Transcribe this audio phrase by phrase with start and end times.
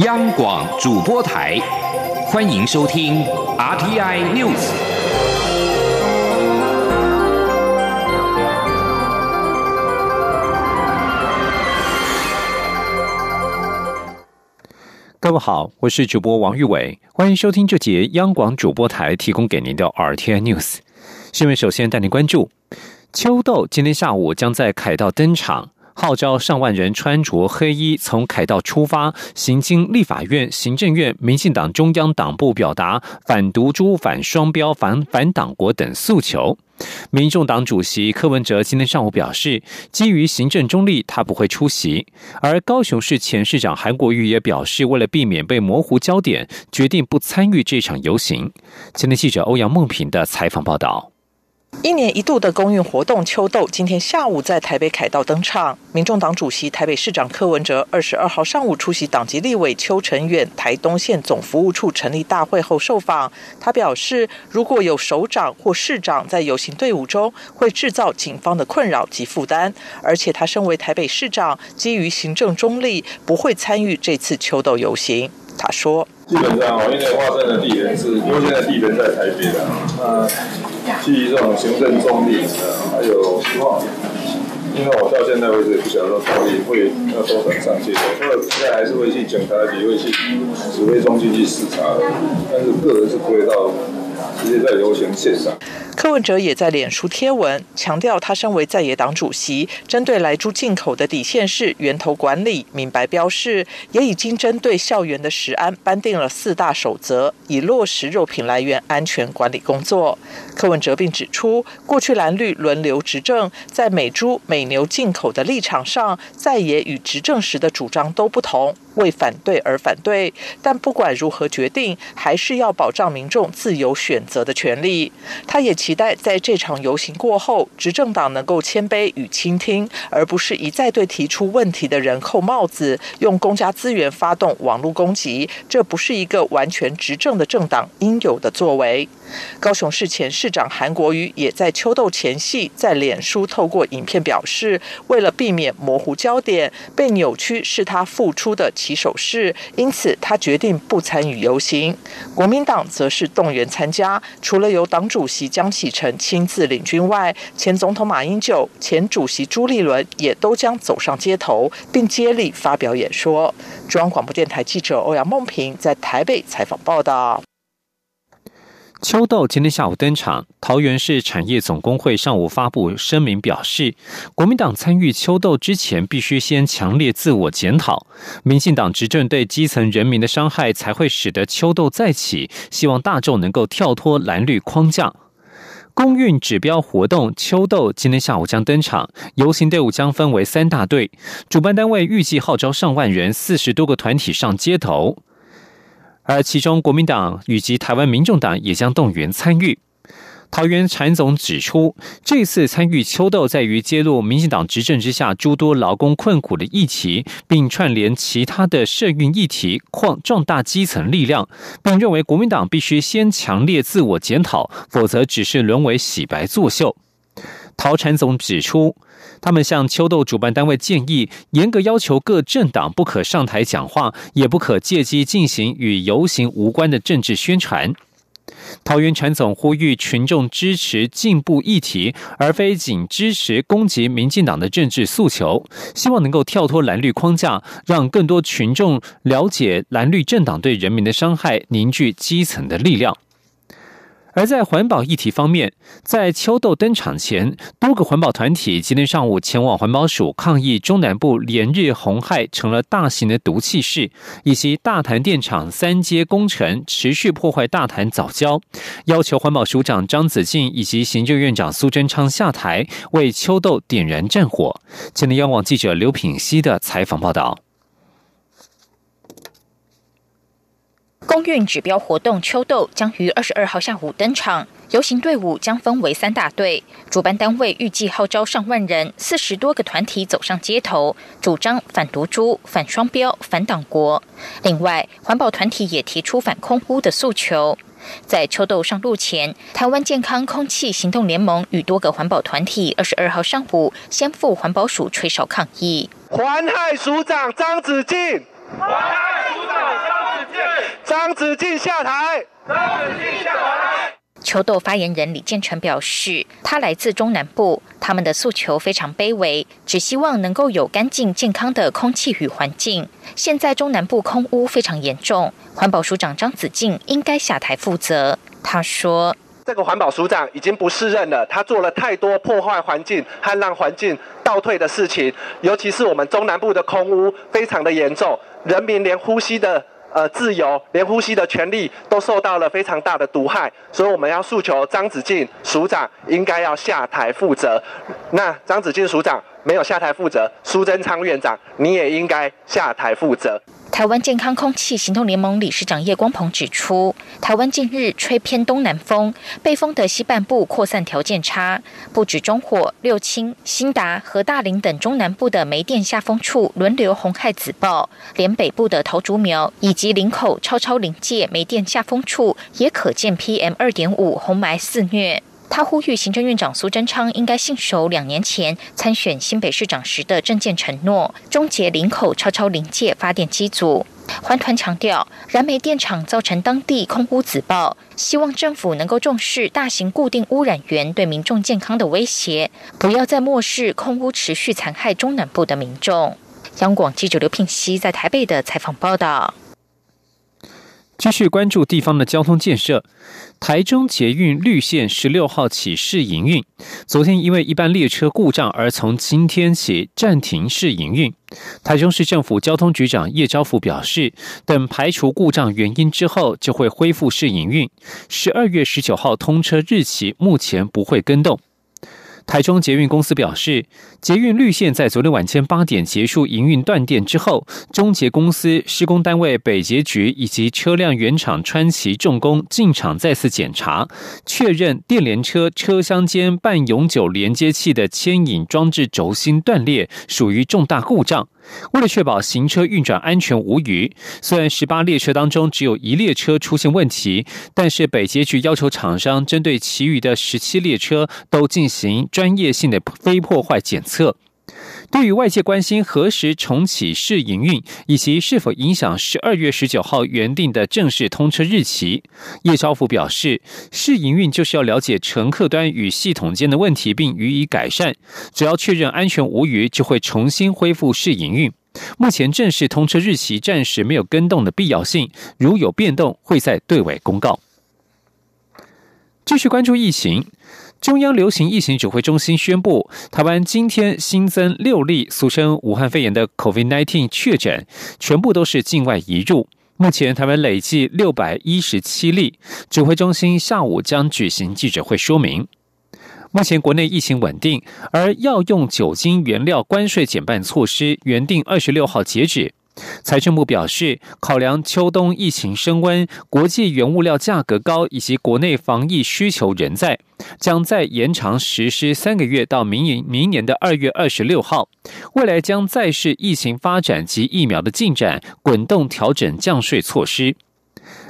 [0.00, 1.56] 央广主播台，
[2.26, 3.24] 欢迎收听
[3.56, 4.72] RTI News。
[15.20, 20.78] 各位好，我是主播王玉伟，欢迎收听这节央广主播台提供给您的 RTI News。
[21.30, 22.50] 新闻首先带您关注，
[23.12, 25.70] 秋豆今天下午将在凯道登场。
[25.94, 36.58] 号召上万人穿着黑衣从凯道出发，行经立法院、行政院、民进党中央党部，表达反毒株、反双标、反反党国等诉求。
[37.10, 39.62] 民众党主席柯文哲今天上午表示，
[39.92, 42.04] 基于行政中立，他不会出席。
[42.42, 48.50] 而高雄市前市长韩国瑜也表示，为了避免被模糊焦点，决定不参与这场游行。
[48.94, 51.13] 前天记者欧阳梦平的采访报道。
[51.82, 55.78] 一年一度的公运活动秋斗今天下午在台北凯道登场。
[55.92, 63.30] 民众党主席台北市长柯文哲二十二号上午出席党籍立委邱成远台东县总服务处成立大会后受访，
[63.60, 69.72] 他表示，如果有首长或市长在游行队伍中，会制造警方的困扰及负担。
[70.02, 75.30] 而且他身为台北市长，基于行政中立，不会参与这次秋斗游行。
[75.56, 79.64] 他说：“基本上哦，因为华山的地点是，因为现在地点在台北的，
[79.98, 80.26] 那。”
[81.02, 83.80] 基于这种行政中立，啊，还有希望，
[84.76, 91.96] 因为我到现在为止也不晓得到底会要多少上街，所以现在还是会去检查，也，会去指挥中心去视察，
[92.52, 93.70] 但是个人是不会到
[94.42, 95.54] 直接在游行现场。
[95.96, 110.18] 柯文哲也在脸书贴文强调，他身为在野党主席，针对来猪进口的底线是源头管理、明白标示，也已经针对校园的食安颁定了四大守则，以落实肉品来源安全管理工作。
[110.54, 118.74] 柯文哲并指出，过去蓝绿轮流执政，在美猪美牛进口的立场上，在野与执政时的主张都不同。
[118.94, 125.12] 为反对而反对，但不管如何决定，还是要保障民众自由选择的权利。
[125.46, 135.48] 他也期待在这场游行过后，执政党能够谦卑与倾听，而不是一再对提出问题的人扣帽子，用公家资源发动网络攻击。
[135.68, 139.08] 这不是一个完全执政的政党应有的作为。
[139.60, 151.96] 高雄市前市长韩国瑜也在秋斗前夕，在脸书透过影片表示，为了避免模糊焦点被扭曲是他付出的起手式，因此他决定不参与游行。
[152.34, 163.54] 国民党则是动员参加，除了由党主席江启臣亲自领军外，前总统马英九、前主席朱立伦也都将走上街头，并接力发表演说。
[163.88, 167.42] 中央广播电台记者欧阳梦平在台北采访报道。
[169.04, 173.94] 秋豆今天下午登场，桃园市产业总工会上午发布声明表示，
[174.34, 178.06] 国民党参与秋豆之前，必须先强烈自我检讨。
[178.44, 182.50] 民进党执政对基层人民的伤害，才会使得秋豆再起。
[182.70, 185.12] 希望大众能够跳脱蓝绿框架。
[185.92, 191.10] 公运指标活动秋豆今天下午将登场，游行队伍将分为三大队，
[191.50, 195.18] 主办单位预计号召上万人，四十多个团体上街头。
[196.24, 199.78] 而其中，国民党以及台湾民众党也将动员参与。
[200.50, 211.48] 桃园产总指出，这次参与秋斗在于揭露民进党执政之下诸多劳工困苦的议题，并串联其他的社运议题，扩壮大基层力量，
[211.82, 216.96] 并认为国民党必须先强烈自我检讨，否则只是沦为洗白作秀。
[217.76, 218.96] 陶产总指出。
[219.40, 227.94] 他们向秋豆主办单位建议，严格要求各政党不可上台讲话，也不可借机进行与游行无关的政治宣传。
[228.82, 235.64] 桃园产总呼吁群众支持进步议题，而非仅支持攻击民进党的政治诉求，
[235.94, 243.16] 希望能够跳脱蓝绿框架，让更多群众了解蓝绿政党对人民的伤害，凝聚基层的力量。
[244.34, 245.72] 而在环保议题方面，
[246.02, 254.10] 在秋豆登场前，多个环保团体今天上午前往环保署抗议中南部连日红害成了大型的毒气室，
[254.42, 258.60] 以及大潭电厂三阶工程持续破坏大潭早教，
[259.06, 264.80] 要求环保署长张子静以及行政院长苏贞昌下台，为秋豆点燃战火。
[265.12, 267.56] 今天央网记者刘品熙的采访报道。
[271.26, 284.22] 公运指标活动秋斗将于二十二号下午登场，游行队伍将分为三大队，主办单位预计号召上万人，四十多个团体走上街头，主张反毒株、反双标、反党国。
[284.62, 287.76] 另外，环保团体也提出反空污的诉求。
[288.26, 296.10] 在秋斗上路前，台湾健康空气行动联盟与多个环保团体二十二号上午先赴环保署吹哨抗议。
[296.28, 298.44] 环害署长张子敬，
[298.78, 300.13] 环害署长。
[301.34, 304.14] 子敬下台，张子敬下台。
[304.42, 313.08] 球斗发言人李建成表示，他来自中南部，他们的诉求非常卑微，只希望能够有干净健康的空气与环境。
[313.34, 318.38] 现在中南部空污非常严重，环保署长张子敬应该下台负责。
[318.62, 319.34] 他说
[319.64, 325.32] ：“这个环保署长已经不适任了，他做了太多破坏环境和让环境倒退的事情，
[325.62, 329.84] 尤其是我们中南部的空污非常的严重，人民连呼吸的。”
[330.14, 337.82] 呃，自由连呼吸的权利都受到了非常大的毒害，所以我们要诉求张子静署长应该要下台负责。
[338.30, 339.42] 那张子静署长。
[339.66, 343.58] 没有下台负责，苏贞昌院长，你也应该下台负责。
[343.94, 349.32] 台湾健康空气行动联盟理事长叶光鹏指出，台湾近日吹偏东南风，
[349.62, 351.80] 北风的西半部扩散条件差，
[352.12, 365.40] 不止中火、六轻、新达和大林等中南部的煤电下风处轮流红害紫爆，连北部的头竹苗以及林口超超临界煤电下风处也可见 PM 二点五红霾肆虐。
[365.70, 374.06] 他呼吁行政院长苏贞昌应该信守两年前参选新北市长时的政见承诺，终结林口超超临界发电机组。
[374.42, 386.38] 环团强调，燃煤电厂造成当地空污紫爆，希望政府能够重视大型固定污染源对民众健康的威胁，不要再漠视空污持续残害中南部的民众。
[386.78, 389.52] 央广记者刘聘熙在台北的采访报道。
[391.24, 393.02] 继续关注地方的交通建设。
[393.58, 396.62] 台中捷运绿线十六号起试营运，
[397.06, 401.32] 昨天因为一班列车故障而从今天起暂停试营运。
[401.82, 404.34] 台中市政府交通局长叶昭福表示，
[404.66, 407.88] 等排除故障原因之后，就会恢复试营运。
[408.28, 411.58] 十二月十九号通车日期目前不会更动。
[412.46, 413.86] 台中捷运公司表示，
[414.20, 424.06] 捷运绿线在昨天晚间八点结束营运断电之后，中捷公司施工单位北捷局以及车辆原厂川崎重工进场再次检查，
[424.46, 431.48] 确认电联车车厢间半永久连接器的牵引装置轴心断裂，属于重大故障。
[431.92, 444.36] 为了确保行车运转安全无虞，虽然十八列车当中只有一列车出现问题，但是北捷局要求厂商针对其余的十七列车都进行专业性的非破坏检测。
[445.14, 452.24] 对于外界关心何时重启试营运，以及是否影响十二月十九号原定的正式通车日期，
[452.64, 453.62] 叶超福表示，
[453.92, 458.12] 试营运就是要了解乘客端与系统间的问题，并予以改善。
[458.52, 461.72] 只要确认安全无虞，就会重新恢复试营运。
[462.18, 467.60] 目前正式通车日期暂时没有跟动的必要性，如有变动，会在对外公告。
[469.44, 470.44] 继续关注疫情。
[471.04, 477.86] 中央流行疫情指挥中心宣布，台湾今天新增六例俗称武汉肺炎的 COVID-19 确诊，
[478.18, 479.68] 全部都是境外移入。
[479.98, 482.58] 目前台湾累计六百一十七例。
[482.88, 485.68] 指挥中心下午将举行记者会说明，
[486.52, 492.72] 目前国内疫情稳定，而药用酒精原料关税减半措施原定二十六号截止。
[493.22, 500.18] 财政部表示，考量秋冬疫情升温、国际原物料价格高以及国内防疫需求仍在，
[500.60, 504.88] 将再延长实施三个月到明年明年的二月二十六号。
[505.34, 510.54] 未来将再视疫情发展及疫苗的进展，滚动调整降税措施。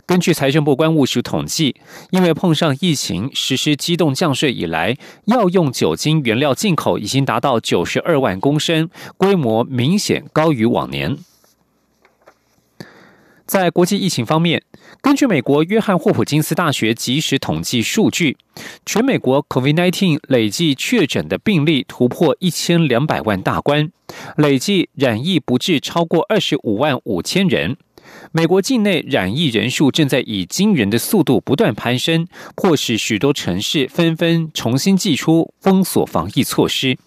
[0.06, 1.74] 根据财政部关务署统计，
[2.10, 11.16] 因为碰上疫情实施机动降税以来，药用酒精原料进口已经达到九十二万公升，规模明显高于往年。
[13.46, 14.62] 在国际疫情方面，
[15.02, 18.36] 根据美国约翰霍普金斯大学即时统计数据，
[18.86, 23.90] 全美国 COVID-19 累计确诊的病例突破一千两百万大关，
[24.36, 27.76] 累计染疫不治超过二十五万五千人。
[28.32, 36.98] 美国境内染疫人数正在以惊人的速度不断攀升，迫使许多城市纷纷重新祭出封锁防疫措施。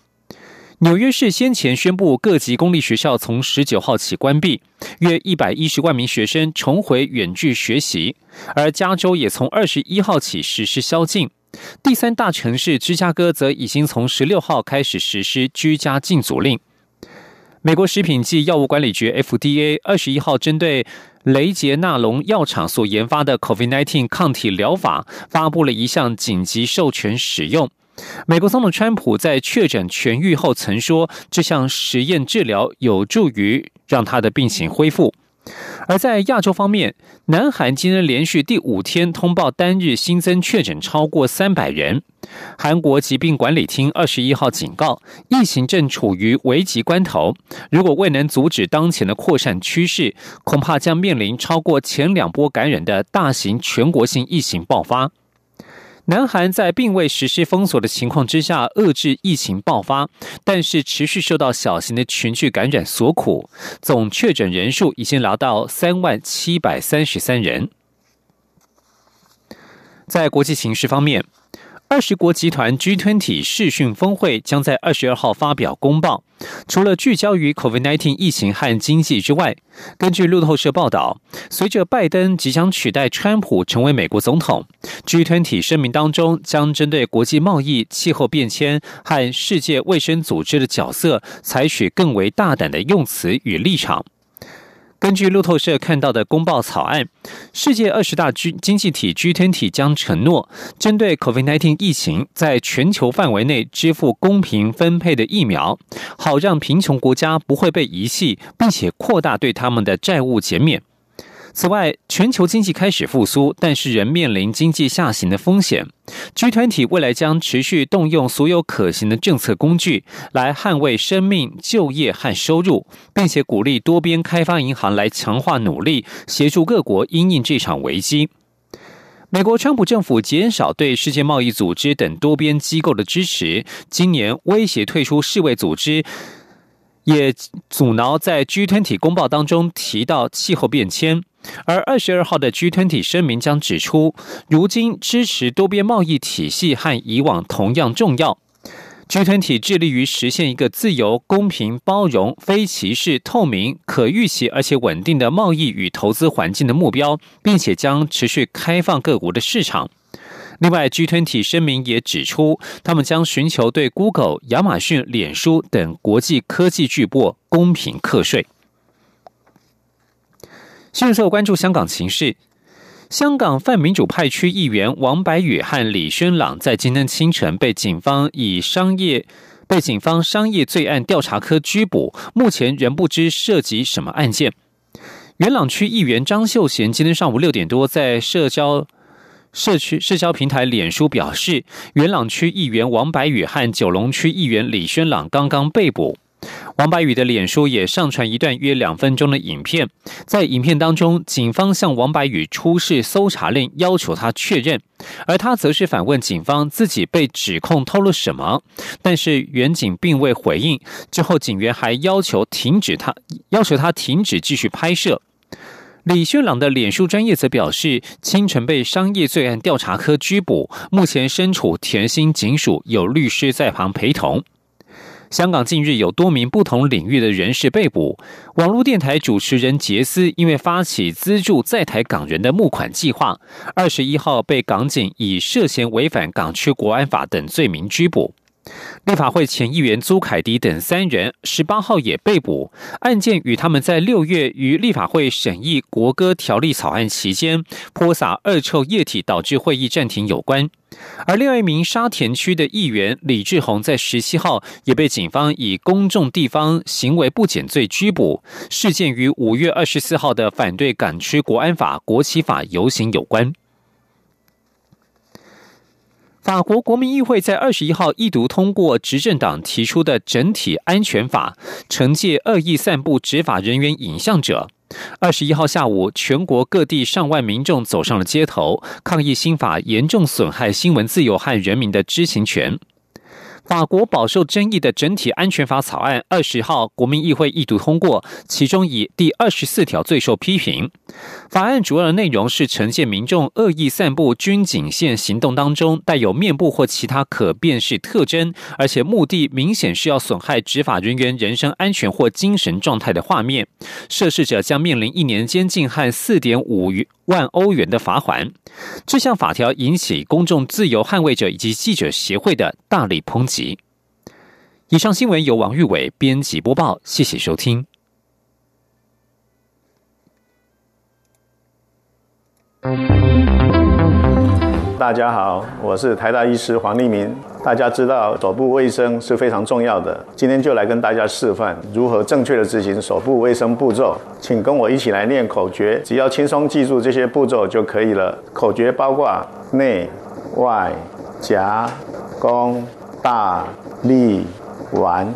[0.79, 4.61] 纽约市先前宣布，各级公立学校从十九号起关闭，
[4.99, 8.15] 约一百一十万名学生重回远距学习。
[8.55, 11.31] 而加州也从二十一号起实施宵禁。
[11.81, 16.59] 第三大城市芝加哥则已经从十六号开始实施居家禁足令。
[17.63, 20.85] 美国食品及药物管理局 （FDA） 二十一号针对
[21.23, 27.67] 雷杰纳隆药厂所研发的 COVID-19 抗体疗法，发布了一项紧急授权使用。
[28.25, 35.13] 美国总统川普在确诊痊愈后曾说，这项实验治疗有助于让他的病情恢复。
[35.87, 36.93] 而在亚洲方面，
[37.27, 42.03] 南韩今天连续第五天通报单日新增确诊超过三百人。
[42.57, 47.33] 韩国疾病管理厅二十一号警告，疫情正处于危急关头，
[47.71, 50.13] 如果未能阻止当前的扩散趋势，
[50.43, 55.11] 恐怕将面临超过前两波感染的大型全国性疫情爆发。
[56.07, 60.09] 南韩在并未实施封锁的情况之下遏制疫情爆发，
[60.43, 63.49] 但是持续受到小型的群聚感染所苦，
[63.81, 67.69] 总确诊人数已经达到三万七百三十三人。
[70.07, 71.23] 在国际形势方面。
[71.89, 76.21] 二十国集团 G20 视讯峰会将在二十二号发表公报，
[76.67, 79.55] 除了聚焦于 COVID-19 疫情和经济之外，
[79.97, 84.65] 根据路透社报道，随着拜登即将取代川普成为美国总统
[85.05, 94.05] ，G20 声明当中将针对国际贸易、气候变迁和世界卫生组织的角色，采取更为大胆的用词与立场。
[94.99, 97.07] 根据路透社看到的公报草案，
[97.53, 100.49] 世界二十大经经济体 G20 将承诺
[100.79, 105.77] 针对 COVID-19 疫情，在全球范围内支付公平分配的疫苗，
[106.17, 110.81] 好让贫穷国家不会被遗弃，并且扩大对他们的债务减免。
[111.57, 115.87] 此外，全球经济开始复苏，但是仍面临经济下行的风险。
[116.35, 128.29] G 团体未来将持续动用所有可行的政策工具，来捍卫生命、就业和收入，并且鼓励多边开发银行来强化努力，协助各国因应这场危机。
[129.31, 136.05] 美国川普政府减少对世界贸易组织等多边机构的支持，今年威胁退出世卫组织。
[137.07, 137.33] 也
[137.69, 141.23] 阻挠在 G20 公报当中提到气候变迁，
[141.65, 144.13] 而二十二号的 G20 声明将指出，
[144.49, 148.37] 如今支持多边贸易体系和以往同样重要。
[149.07, 159.89] G20 致力于实现一个自由、公平、包容、非歧视、透明、可预期而且稳定的贸易与投资环境的目标，并且将持续开放各国的市场。
[160.59, 168.47] 另外，G20 声明也指出，他们将寻求对 Google、亚马逊、脸书等国际科技巨擘公平课税。
[170.91, 172.35] 新闻所关注香港情势，
[173.07, 179.27] 香港泛民主派区议员王白宇和李轩朗在今天清晨被警方以商业
[179.67, 184.51] 被警方商业罪案调查科拘捕，目前仍不知涉及什么案件。
[185.37, 188.87] 元朗区议员张秀贤今天上午六点多在社交。
[189.53, 191.63] 社区社交平台脸书表示，
[191.93, 196.17] 元朗区议员王白宇和九龙区议员李轩朗刚刚被捕。
[196.77, 199.89] 王白宇的脸书也上传一段约两分钟的影片，
[200.27, 204.79] 在影片当中，警方向王白宇出示搜查令，要求他确认，
[205.25, 208.61] 而他则是反问警方自己被指控偷了什么，
[209.01, 210.79] 但是原警并未回应。
[211.09, 213.15] 之后，警员还要求停止他，
[213.49, 215.23] 要求他停止继续拍摄。
[216.07, 224.41] 李轩朗的脸书专业则表示，清晨被商业罪案调查科拘捕，目前身处甜心警署，有律师在旁陪同。
[225.29, 228.17] 香港近日有多名不同领域的人士被捕，
[228.55, 233.37] 网络电台主持人杰斯因为发起资助在台港人的募款计划，
[233.75, 238.33] 二十一号被港警以涉嫌违反港区国安法等罪名拘捕。
[239.07, 250.69] 立法会前议员朱凯迪等三人十八号也被捕，案件与他们在六月于立法会审议国歌条例草案期间泼洒恶臭液体导致会议暂停有关。
[251.25, 263.53] 而另外一名沙田区的议员李志宏在十七号也被警方以公众地方行为不检罪拘捕，事件与五月二十四号的反对港区国安法国旗法游行有关。
[266.47, 271.57] 法国国民议会在二十一号一读通过执政党提出的整体安全法，
[271.89, 274.69] 惩戒恶意散布执法人员影像者。
[275.19, 282.79] 二十一号下午，全国各地上万民众走上了街头，抗议新法严重损害新闻自由和人民的知情权。
[283.67, 290.89] 法国饱受争议的整体安全法草案，二十号国民议会一读通过，其中以第二十四条最受批评。
[291.49, 303.67] 法案主要的内容是呈现民众恶意散布军警线行动当中带有面部或其他可辨识特征，而且目的明显是要损害执法人员人身安全或精神状态的画面，
[304.07, 306.89] 涉事者将面临一年监禁和四点五
[307.27, 308.51] 万欧元的罚款。
[309.05, 313.79] 这项法条引起公众自由捍卫者以及记者协会的大力抨击。
[314.89, 317.85] 以上新闻由王玉伟编辑播报，谢谢收听。
[324.97, 327.31] 大家好，我是台大医师黄立明。
[327.63, 334.17] 大家知道手部卫生是非常重要的，今天就来跟大家示范如何正确的执行手部卫生步骤。
[334.39, 338.35] 请跟我一起来念口诀，只要轻松记住这些步骤就可以了。
[338.51, 339.29] 口诀包括
[339.71, 340.09] 内、
[340.55, 340.91] 外、
[341.39, 341.87] 夹、
[342.39, 342.83] 弓、
[343.21, 343.65] 大、
[344.01, 344.47] 立、
[344.93, 345.31] 完。